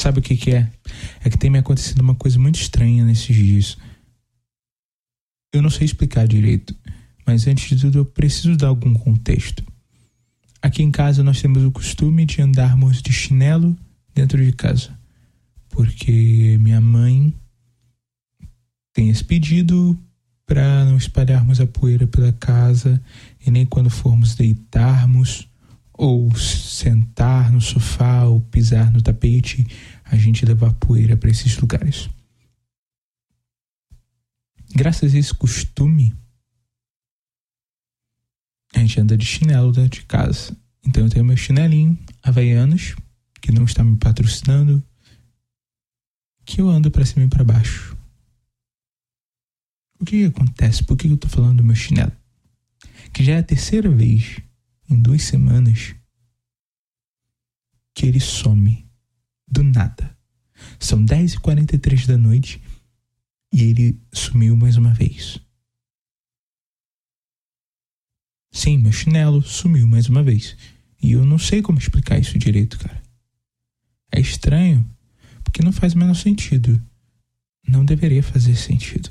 Sabe 0.00 0.20
o 0.20 0.22
que, 0.22 0.34
que 0.34 0.52
é? 0.52 0.66
É 1.22 1.28
que 1.28 1.36
tem 1.36 1.50
me 1.50 1.58
acontecido 1.58 2.00
uma 2.00 2.14
coisa 2.14 2.38
muito 2.38 2.58
estranha 2.58 3.04
nesses 3.04 3.36
dias. 3.36 3.76
Eu 5.52 5.60
não 5.60 5.68
sei 5.68 5.84
explicar 5.84 6.26
direito, 6.26 6.74
mas 7.26 7.46
antes 7.46 7.68
de 7.68 7.82
tudo 7.82 7.98
eu 7.98 8.04
preciso 8.06 8.56
dar 8.56 8.68
algum 8.68 8.94
contexto. 8.94 9.62
Aqui 10.62 10.82
em 10.82 10.90
casa 10.90 11.22
nós 11.22 11.42
temos 11.42 11.62
o 11.62 11.70
costume 11.70 12.24
de 12.24 12.40
andarmos 12.40 13.02
de 13.02 13.12
chinelo 13.12 13.76
dentro 14.14 14.42
de 14.42 14.52
casa, 14.52 14.98
porque 15.68 16.56
minha 16.58 16.80
mãe 16.80 17.34
tem 18.94 19.10
esse 19.10 19.22
pedido 19.22 19.98
para 20.46 20.86
não 20.86 20.96
espalharmos 20.96 21.60
a 21.60 21.66
poeira 21.66 22.06
pela 22.06 22.32
casa 22.32 22.98
e 23.44 23.50
nem 23.50 23.66
quando 23.66 23.90
formos 23.90 24.34
deitarmos 24.34 25.46
ou 26.00 26.34
sentar 26.34 27.52
no 27.52 27.60
sofá 27.60 28.24
ou 28.24 28.40
pisar 28.40 28.90
no 28.90 29.02
tapete, 29.02 29.66
a 30.02 30.16
gente 30.16 30.46
levar 30.46 30.72
poeira 30.72 31.14
para 31.14 31.28
esses 31.28 31.58
lugares. 31.58 32.08
Graças 34.74 35.14
a 35.14 35.18
esse 35.18 35.34
costume, 35.34 36.16
a 38.74 38.78
gente 38.78 38.98
anda 38.98 39.14
de 39.14 39.26
chinelo 39.26 39.72
dentro 39.72 40.00
de 40.00 40.06
casa. 40.06 40.56
Então 40.82 41.04
eu 41.04 41.10
tenho 41.10 41.22
meu 41.22 41.36
chinelinho 41.36 41.98
Havaianos, 42.22 42.96
que 43.38 43.52
não 43.52 43.64
está 43.64 43.84
me 43.84 43.98
patrocinando, 43.98 44.82
que 46.46 46.62
eu 46.62 46.70
ando 46.70 46.90
para 46.90 47.04
cima 47.04 47.26
e 47.26 47.28
para 47.28 47.44
baixo. 47.44 47.94
O 50.00 50.06
que, 50.06 50.20
que 50.20 50.24
acontece? 50.24 50.82
Por 50.82 50.96
que 50.96 51.08
eu 51.08 51.18
tô 51.18 51.28
falando 51.28 51.58
do 51.58 51.64
meu 51.64 51.76
chinelo? 51.76 52.12
Que 53.12 53.22
já 53.22 53.34
é 53.34 53.38
a 53.40 53.42
terceira 53.42 53.90
vez 53.90 54.40
em 54.90 55.00
duas 55.00 55.22
semanas 55.22 55.94
que 57.94 58.06
ele 58.06 58.20
some 58.20 58.86
do 59.46 59.62
nada. 59.62 60.16
São 60.78 61.04
10h43 61.04 62.06
da 62.06 62.18
noite 62.18 62.60
e 63.52 63.62
ele 63.62 64.00
sumiu 64.12 64.56
mais 64.56 64.76
uma 64.76 64.92
vez. 64.92 65.40
Sim, 68.52 68.78
meu 68.78 68.92
chinelo 68.92 69.42
sumiu 69.42 69.86
mais 69.86 70.08
uma 70.08 70.22
vez. 70.22 70.56
E 71.02 71.12
eu 71.12 71.24
não 71.24 71.38
sei 71.38 71.62
como 71.62 71.78
explicar 71.78 72.18
isso 72.18 72.36
direito, 72.38 72.78
cara. 72.78 73.00
É 74.12 74.20
estranho, 74.20 74.84
porque 75.44 75.62
não 75.62 75.72
faz 75.72 75.94
o 75.94 75.98
menor 75.98 76.14
sentido. 76.14 76.80
Não 77.66 77.84
deveria 77.84 78.22
fazer 78.22 78.56
sentido. 78.56 79.10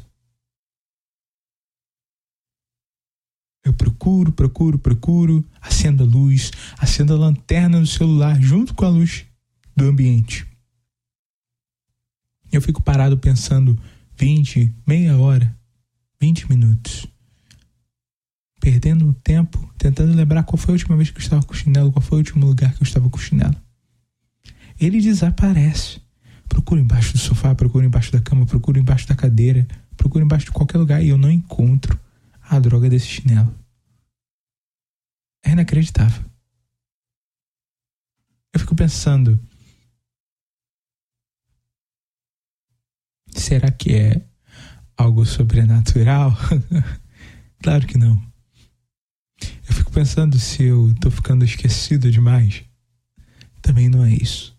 Eu 3.70 3.74
procuro, 3.74 4.32
procuro, 4.32 4.80
procuro, 4.80 5.46
acendo 5.62 6.04
a 6.04 6.06
luz, 6.08 6.50
acendo 6.80 7.14
a 7.14 7.18
lanterna 7.18 7.80
do 7.80 7.86
celular 7.86 8.42
junto 8.42 8.74
com 8.74 8.84
a 8.84 8.90
luz 8.90 9.26
do 9.76 9.86
ambiente. 9.86 10.48
Eu 12.52 12.64
fico 12.64 12.82
parado 12.82 13.16
pensando 13.16 13.80
20, 14.18 14.74
meia 14.88 15.16
hora, 15.18 15.56
20 16.20 16.50
minutos. 16.50 17.06
Perdendo 18.60 19.14
tempo, 19.24 19.72
tentando 19.78 20.16
lembrar 20.16 20.42
qual 20.42 20.58
foi 20.58 20.72
a 20.72 20.78
última 20.78 20.98
vez 20.98 21.12
que 21.12 21.20
eu 21.20 21.22
estava 21.22 21.44
com 21.44 21.54
o 21.54 21.56
chinelo, 21.56 21.92
qual 21.92 22.02
foi 22.02 22.18
o 22.18 22.22
último 22.22 22.48
lugar 22.48 22.74
que 22.74 22.82
eu 22.82 22.88
estava 22.88 23.08
com 23.08 23.18
o 23.18 23.22
chinelo. 23.22 23.56
Ele 24.80 25.00
desaparece. 25.00 26.02
Procuro 26.48 26.82
embaixo 26.82 27.14
do 27.14 27.20
sofá, 27.20 27.54
procuro 27.54 27.86
embaixo 27.86 28.12
da 28.12 28.20
cama, 28.20 28.48
procuro 28.48 28.80
embaixo 28.80 29.08
da 29.08 29.14
cadeira, 29.14 29.68
procuro 29.96 30.26
embaixo 30.26 30.48
de 30.48 30.52
qualquer 30.52 30.80
lugar 30.80 31.04
e 31.04 31.10
eu 31.10 31.20
não 31.20 31.30
encontro 31.30 32.00
a 32.50 32.60
droga 32.60 32.90
desse 32.90 33.08
chinelo. 33.08 33.54
É 35.44 35.52
inacreditável. 35.52 36.26
Eu 38.52 38.60
fico 38.60 38.76
pensando. 38.76 39.40
Será 43.36 43.72
que 43.72 43.94
é 43.94 44.28
algo 44.98 45.26
sobrenatural? 45.26 46.36
claro 47.62 47.86
que 47.86 47.98
não. 47.98 48.20
Eu 49.68 49.74
fico 49.74 49.92
pensando 49.92 50.40
se 50.40 50.64
eu 50.64 50.94
tô 51.00 51.12
ficando 51.12 51.46
esquecido 51.46 52.12
demais. 52.12 52.66
Também 53.62 53.88
não 53.88 54.04
é 54.04 54.12
isso. 54.12 54.58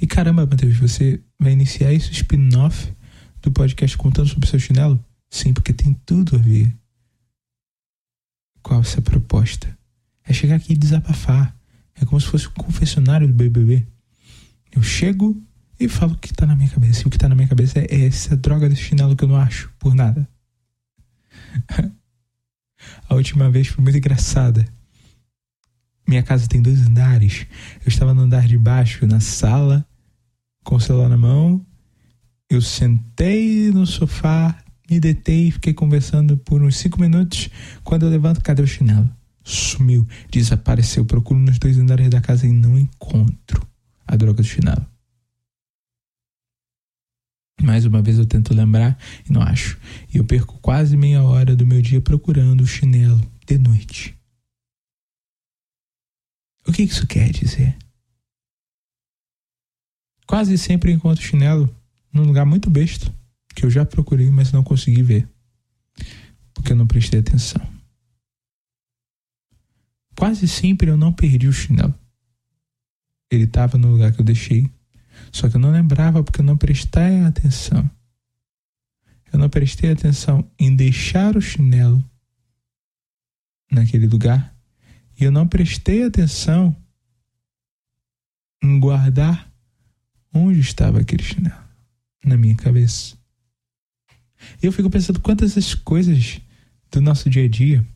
E 0.00 0.06
caramba, 0.06 0.46
Matheus, 0.46 0.78
você 0.78 1.22
vai 1.38 1.52
iniciar 1.52 1.92
esse 1.92 2.12
spin-off 2.12 2.94
do 3.42 3.52
podcast 3.52 3.96
contando 3.98 4.28
sobre 4.28 4.48
seu 4.48 4.58
chinelo? 4.58 5.04
Sim, 5.30 5.52
porque 5.52 5.72
tem 5.72 5.94
tudo 6.06 6.36
a 6.36 6.38
ver 6.38 6.74
qual 8.62 8.80
essa 8.80 9.00
proposta. 9.00 9.76
É 10.24 10.32
chegar 10.32 10.56
aqui 10.56 10.74
e 10.74 10.76
desabafar. 10.76 11.56
É 11.94 12.04
como 12.04 12.20
se 12.20 12.26
fosse 12.26 12.46
um 12.48 12.52
confessionário 12.52 13.26
do 13.26 13.34
BBB. 13.34 13.86
Eu 14.72 14.82
chego 14.82 15.40
e 15.80 15.88
falo 15.88 16.12
o 16.12 16.18
que 16.18 16.32
tá 16.32 16.46
na 16.46 16.54
minha 16.54 16.68
cabeça. 16.68 17.02
E 17.02 17.06
o 17.06 17.10
que 17.10 17.18
tá 17.18 17.28
na 17.28 17.34
minha 17.34 17.48
cabeça 17.48 17.78
é 17.78 18.04
essa 18.04 18.36
droga 18.36 18.68
desse 18.68 18.82
chinelo 18.82 19.16
que 19.16 19.24
eu 19.24 19.28
não 19.28 19.36
acho 19.36 19.72
por 19.78 19.94
nada. 19.94 20.28
A 23.08 23.14
última 23.14 23.50
vez 23.50 23.68
foi 23.68 23.82
muito 23.82 23.98
engraçada. 23.98 24.66
Minha 26.06 26.22
casa 26.22 26.48
tem 26.48 26.62
dois 26.62 26.86
andares. 26.86 27.46
Eu 27.84 27.88
estava 27.88 28.14
no 28.14 28.22
andar 28.22 28.46
de 28.46 28.56
baixo, 28.56 29.06
na 29.06 29.20
sala, 29.20 29.86
com 30.64 30.76
o 30.76 30.80
celular 30.80 31.08
na 31.08 31.18
mão. 31.18 31.64
Eu 32.48 32.62
sentei 32.62 33.70
no 33.70 33.86
sofá, 33.86 34.56
me 34.88 34.98
detei 34.98 35.48
e 35.48 35.50
fiquei 35.50 35.74
conversando 35.74 36.36
por 36.38 36.62
uns 36.62 36.76
cinco 36.76 37.00
minutos. 37.00 37.50
Quando 37.84 38.06
eu 38.06 38.10
levanto, 38.10 38.40
cadê 38.40 38.62
o 38.62 38.66
chinelo? 38.66 39.08
Sumiu, 39.44 40.06
desapareceu. 40.30 41.04
Procuro 41.04 41.38
nos 41.38 41.58
dois 41.58 41.78
andares 41.78 42.08
da 42.08 42.20
casa 42.20 42.46
e 42.46 42.52
não 42.52 42.78
encontro 42.78 43.66
a 44.06 44.16
droga 44.16 44.42
do 44.42 44.48
chinelo. 44.48 44.86
Mais 47.60 47.84
uma 47.84 48.00
vez 48.00 48.18
eu 48.18 48.26
tento 48.26 48.54
lembrar 48.54 48.96
e 49.28 49.32
não 49.32 49.42
acho. 49.42 49.78
E 50.12 50.16
eu 50.16 50.24
perco 50.24 50.58
quase 50.60 50.96
meia 50.96 51.22
hora 51.22 51.54
do 51.54 51.66
meu 51.66 51.82
dia 51.82 52.00
procurando 52.00 52.62
o 52.62 52.66
chinelo 52.66 53.20
de 53.46 53.58
noite. 53.58 54.16
O 56.66 56.72
que 56.72 56.82
isso 56.82 57.06
quer 57.06 57.30
dizer? 57.30 57.76
Quase 60.26 60.56
sempre 60.56 60.92
encontro 60.92 61.24
chinelo 61.24 61.74
num 62.12 62.24
lugar 62.24 62.44
muito 62.44 62.70
besta 62.70 63.12
que 63.58 63.66
eu 63.66 63.70
já 63.70 63.84
procurei, 63.84 64.30
mas 64.30 64.52
não 64.52 64.62
consegui 64.62 65.02
ver, 65.02 65.28
porque 66.54 66.72
eu 66.72 66.76
não 66.76 66.86
prestei 66.86 67.18
atenção. 67.18 67.60
Quase 70.16 70.46
sempre 70.46 70.90
eu 70.90 70.96
não 70.96 71.12
perdi 71.12 71.48
o 71.48 71.52
chinelo. 71.52 71.92
Ele 73.28 73.44
estava 73.44 73.76
no 73.76 73.90
lugar 73.90 74.12
que 74.12 74.20
eu 74.20 74.24
deixei, 74.24 74.70
só 75.32 75.48
que 75.48 75.56
eu 75.56 75.60
não 75.60 75.72
lembrava 75.72 76.22
porque 76.22 76.40
eu 76.40 76.44
não 76.44 76.56
prestei 76.56 77.24
atenção. 77.24 77.90
Eu 79.32 79.40
não 79.40 79.50
prestei 79.50 79.90
atenção 79.90 80.48
em 80.56 80.74
deixar 80.74 81.36
o 81.36 81.40
chinelo 81.40 82.02
naquele 83.70 84.06
lugar 84.06 84.56
e 85.18 85.24
eu 85.24 85.32
não 85.32 85.48
prestei 85.48 86.04
atenção 86.04 86.74
em 88.62 88.78
guardar 88.78 89.52
onde 90.32 90.60
estava 90.60 91.00
aquele 91.00 91.24
chinelo 91.24 91.62
na 92.24 92.36
minha 92.36 92.54
cabeça. 92.54 93.17
Eu 94.62 94.72
fico 94.72 94.90
pensando 94.90 95.20
quantas 95.20 95.56
as 95.56 95.74
coisas 95.74 96.40
do 96.90 97.00
nosso 97.00 97.28
dia 97.28 97.44
a 97.44 97.48
dia, 97.48 97.86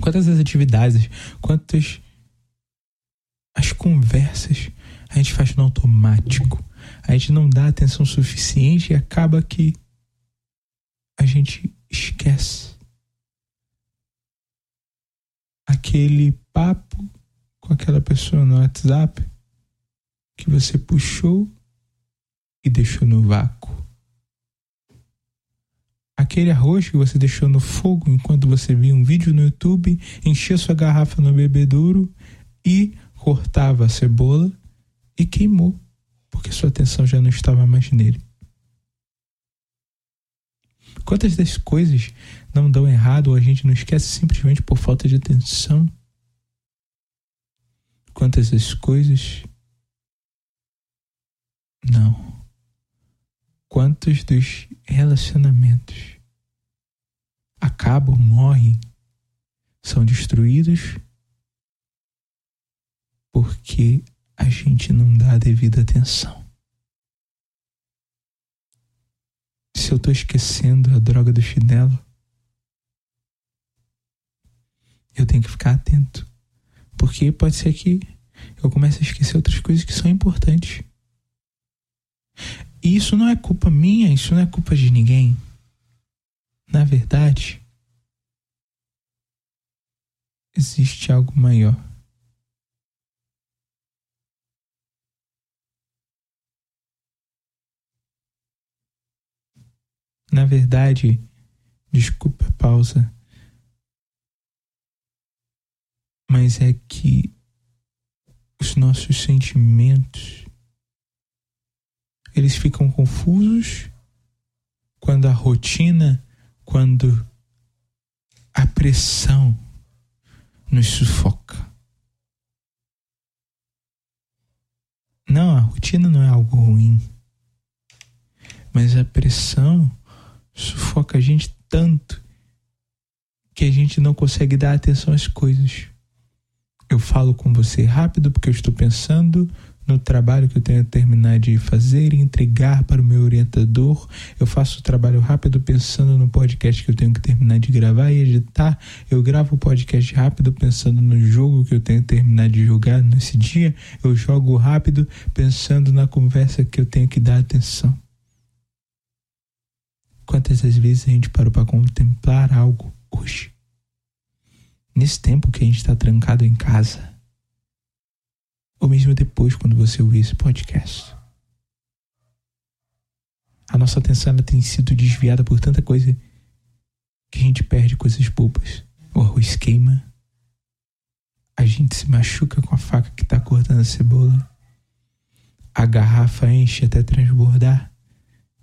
quantas 0.00 0.28
as 0.28 0.38
atividades, 0.38 1.08
quantas 1.40 2.00
as 3.54 3.72
conversas 3.72 4.70
a 5.08 5.16
gente 5.16 5.32
faz 5.32 5.54
no 5.54 5.62
automático. 5.62 6.62
A 7.02 7.12
gente 7.12 7.32
não 7.32 7.48
dá 7.48 7.68
atenção 7.68 8.04
suficiente 8.04 8.92
e 8.92 8.96
acaba 8.96 9.42
que 9.42 9.72
a 11.18 11.24
gente 11.24 11.72
esquece 11.88 12.74
aquele 15.66 16.32
papo 16.52 17.08
com 17.60 17.72
aquela 17.72 18.00
pessoa 18.00 18.44
no 18.44 18.58
WhatsApp 18.58 19.24
que 20.36 20.50
você 20.50 20.76
puxou 20.76 21.50
e 22.64 22.68
deixou 22.68 23.06
no 23.06 23.22
vácuo 23.22 23.83
aquele 26.24 26.50
arroz 26.50 26.88
que 26.88 26.96
você 26.96 27.18
deixou 27.18 27.48
no 27.48 27.60
fogo 27.60 28.10
enquanto 28.10 28.48
você 28.48 28.74
via 28.74 28.94
um 28.94 29.04
vídeo 29.04 29.32
no 29.32 29.42
YouTube, 29.42 30.00
enchia 30.24 30.58
sua 30.58 30.74
garrafa 30.74 31.20
no 31.22 31.32
bebedouro 31.32 32.12
e 32.64 32.94
cortava 33.14 33.84
a 33.84 33.88
cebola 33.88 34.50
e 35.18 35.24
queimou, 35.24 35.78
porque 36.30 36.50
sua 36.50 36.70
atenção 36.70 37.06
já 37.06 37.20
não 37.20 37.28
estava 37.28 37.66
mais 37.66 37.90
nele. 37.92 38.20
Quantas 41.04 41.36
das 41.36 41.58
coisas 41.58 42.12
não 42.54 42.70
dão 42.70 42.88
errado 42.88 43.28
ou 43.28 43.34
a 43.34 43.40
gente 43.40 43.66
não 43.66 43.74
esquece 43.74 44.06
simplesmente 44.06 44.62
por 44.62 44.78
falta 44.78 45.06
de 45.06 45.16
atenção? 45.16 45.86
Quantas 48.14 48.50
das 48.50 48.72
coisas 48.72 49.44
não? 51.90 52.42
Quantos 53.68 54.24
dos 54.24 54.66
relacionamentos 54.84 56.13
acabam, 57.84 58.16
morrem, 58.16 58.80
são 59.82 60.06
destruídos 60.06 60.96
porque 63.30 64.02
a 64.36 64.48
gente 64.48 64.90
não 64.90 65.14
dá 65.14 65.32
a 65.32 65.38
devida 65.38 65.82
atenção. 65.82 66.42
Se 69.76 69.92
eu 69.92 69.98
tô 69.98 70.10
esquecendo 70.10 70.94
a 70.94 70.98
droga 70.98 71.30
do 71.30 71.42
chinelo, 71.42 71.98
eu 75.14 75.26
tenho 75.26 75.42
que 75.42 75.50
ficar 75.50 75.72
atento. 75.72 76.26
Porque 76.96 77.30
pode 77.32 77.54
ser 77.54 77.74
que 77.74 78.00
eu 78.62 78.70
comece 78.70 79.00
a 79.00 79.02
esquecer 79.02 79.36
outras 79.36 79.60
coisas 79.60 79.84
que 79.84 79.92
são 79.92 80.10
importantes. 80.10 80.82
E 82.82 82.96
isso 82.96 83.14
não 83.14 83.28
é 83.28 83.36
culpa 83.36 83.68
minha, 83.68 84.12
isso 84.12 84.34
não 84.34 84.40
é 84.40 84.46
culpa 84.46 84.74
de 84.74 84.90
ninguém. 84.90 85.36
Na 86.66 86.82
verdade, 86.82 87.63
existe 90.56 91.10
algo 91.10 91.32
maior. 91.38 91.74
Na 100.32 100.44
verdade, 100.44 101.20
desculpa 101.92 102.46
a 102.48 102.52
pausa, 102.52 103.14
mas 106.28 106.60
é 106.60 106.72
que 106.72 107.32
os 108.60 108.74
nossos 108.74 109.22
sentimentos 109.22 110.44
eles 112.34 112.56
ficam 112.56 112.90
confusos 112.90 113.88
quando 114.98 115.28
a 115.28 115.32
rotina, 115.32 116.26
quando 116.64 117.24
a 118.52 118.66
pressão 118.66 119.56
nos 120.74 120.88
sufoca. 120.88 121.56
Não, 125.28 125.56
a 125.56 125.60
rotina 125.60 126.08
não 126.10 126.22
é 126.22 126.28
algo 126.28 126.56
ruim, 126.56 127.00
mas 128.72 128.96
a 128.96 129.04
pressão 129.04 129.90
sufoca 130.52 131.16
a 131.16 131.20
gente 131.20 131.56
tanto 131.68 132.22
que 133.54 133.64
a 133.64 133.70
gente 133.70 134.00
não 134.00 134.12
consegue 134.12 134.56
dar 134.56 134.74
atenção 134.74 135.14
às 135.14 135.28
coisas. 135.28 135.86
Eu 136.90 136.98
falo 136.98 137.34
com 137.34 137.52
você 137.52 137.84
rápido 137.84 138.30
porque 138.30 138.48
eu 138.48 138.52
estou 138.52 138.74
pensando 138.74 139.48
no 139.86 139.98
trabalho 139.98 140.48
que 140.48 140.56
eu 140.56 140.62
tenho 140.62 140.84
que 140.84 140.90
terminar 140.90 141.38
de 141.38 141.58
fazer 141.58 142.14
e 142.14 142.20
entregar 142.20 142.84
para 142.84 143.00
o 143.00 143.04
meu 143.04 143.22
orientador. 143.22 144.08
Eu 144.40 144.46
faço 144.46 144.80
o 144.80 144.82
trabalho 144.82 145.20
rápido 145.20 145.60
pensando 145.60 146.16
no 146.16 146.28
podcast 146.28 146.82
que 146.82 146.90
eu 146.90 146.94
tenho 146.94 147.12
que 147.12 147.20
terminar 147.20 147.58
de 147.58 147.70
gravar 147.70 148.10
e 148.10 148.20
editar. 148.20 148.78
Eu 149.10 149.22
gravo 149.22 149.54
o 149.54 149.58
podcast 149.58 150.14
rápido 150.14 150.52
pensando 150.52 151.02
no 151.02 151.18
jogo 151.20 151.64
que 151.64 151.74
eu 151.74 151.80
tenho 151.80 152.00
que 152.00 152.08
terminar 152.08 152.48
de 152.48 152.64
jogar 152.64 153.02
nesse 153.02 153.36
dia. 153.36 153.74
Eu 154.02 154.16
jogo 154.16 154.56
rápido 154.56 155.06
pensando 155.32 155.92
na 155.92 156.06
conversa 156.06 156.64
que 156.64 156.80
eu 156.80 156.86
tenho 156.86 157.08
que 157.08 157.20
dar 157.20 157.38
atenção. 157.38 157.96
Quantas 160.26 160.62
vezes 160.62 161.06
a 161.06 161.10
gente 161.10 161.28
parou 161.28 161.52
para 161.52 161.66
contemplar 161.66 162.52
algo 162.52 162.92
hoje? 163.10 163.52
Nesse 164.96 165.20
tempo 165.20 165.50
que 165.50 165.62
a 165.62 165.66
gente 165.66 165.76
está 165.76 165.94
trancado 165.94 166.44
em 166.44 166.54
casa, 166.54 167.13
ou 168.84 168.90
mesmo 168.90 169.14
depois, 169.14 169.56
quando 169.56 169.74
você 169.74 170.02
ouvir 170.02 170.18
esse 170.20 170.34
podcast. 170.34 171.16
A 173.70 173.78
nossa 173.78 173.98
atenção 173.98 174.36
tem 174.36 174.60
sido 174.60 174.94
desviada 174.94 175.42
por 175.42 175.58
tanta 175.58 175.80
coisa 175.80 176.14
que 177.30 177.38
a 177.38 177.42
gente 177.42 177.64
perde 177.64 177.96
coisas 177.96 178.28
bobas. 178.28 178.84
O 179.14 179.22
arroz 179.22 179.56
queima, 179.56 180.04
a 181.56 181.64
gente 181.64 181.96
se 181.96 182.10
machuca 182.10 182.60
com 182.60 182.74
a 182.74 182.78
faca 182.78 183.10
que 183.12 183.22
está 183.22 183.40
cortando 183.40 183.80
a 183.80 183.84
cebola, 183.84 184.50
a 185.74 185.86
garrafa 185.86 186.52
enche 186.52 186.84
até 186.84 187.02
transbordar 187.02 187.90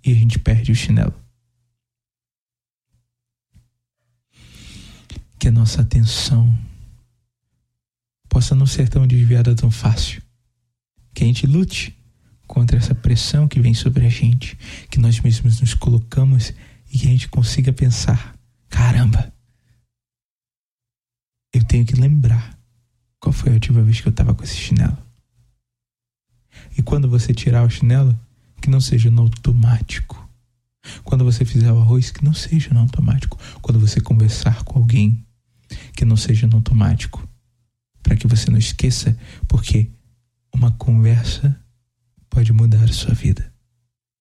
e 0.04 0.12
a 0.12 0.14
gente 0.14 0.38
perde 0.38 0.70
o 0.70 0.76
chinelo. 0.76 1.14
Que 5.36 5.48
a 5.48 5.50
nossa 5.50 5.82
atenção 5.82 6.56
possa 8.32 8.54
não 8.54 8.64
ser 8.64 8.88
tão 8.88 9.06
desviada 9.06 9.54
tão 9.54 9.70
fácil. 9.70 10.22
Que 11.12 11.22
a 11.22 11.26
gente 11.26 11.46
lute 11.46 11.94
contra 12.46 12.78
essa 12.78 12.94
pressão 12.94 13.46
que 13.46 13.60
vem 13.60 13.74
sobre 13.74 14.06
a 14.06 14.08
gente, 14.08 14.56
que 14.90 14.98
nós 14.98 15.20
mesmos 15.20 15.60
nos 15.60 15.74
colocamos 15.74 16.54
e 16.90 16.98
que 16.98 17.06
a 17.06 17.10
gente 17.10 17.28
consiga 17.28 17.74
pensar: 17.74 18.34
caramba, 18.70 19.30
eu 21.52 21.62
tenho 21.64 21.84
que 21.84 21.94
lembrar 21.94 22.58
qual 23.20 23.34
foi 23.34 23.50
a 23.50 23.54
última 23.54 23.82
vez 23.82 24.00
que 24.00 24.08
eu 24.08 24.10
estava 24.10 24.34
com 24.34 24.42
esse 24.42 24.56
chinelo. 24.56 24.96
E 26.78 26.82
quando 26.82 27.10
você 27.10 27.34
tirar 27.34 27.66
o 27.66 27.70
chinelo, 27.70 28.18
que 28.62 28.70
não 28.70 28.80
seja 28.80 29.10
no 29.10 29.22
automático. 29.22 30.26
Quando 31.04 31.22
você 31.22 31.44
fizer 31.44 31.70
o 31.70 31.80
arroz, 31.80 32.10
que 32.10 32.24
não 32.24 32.32
seja 32.32 32.72
no 32.72 32.80
automático. 32.80 33.38
Quando 33.60 33.78
você 33.78 34.00
conversar 34.00 34.64
com 34.64 34.78
alguém, 34.78 35.22
que 35.94 36.06
não 36.06 36.16
seja 36.16 36.46
no 36.46 36.56
automático. 36.56 37.28
Para 38.02 38.16
que 38.16 38.26
você 38.26 38.50
não 38.50 38.58
esqueça, 38.58 39.16
porque 39.46 39.90
uma 40.54 40.72
conversa 40.72 41.58
pode 42.28 42.52
mudar 42.52 42.84
a 42.84 42.92
sua 42.92 43.14
vida. 43.14 43.51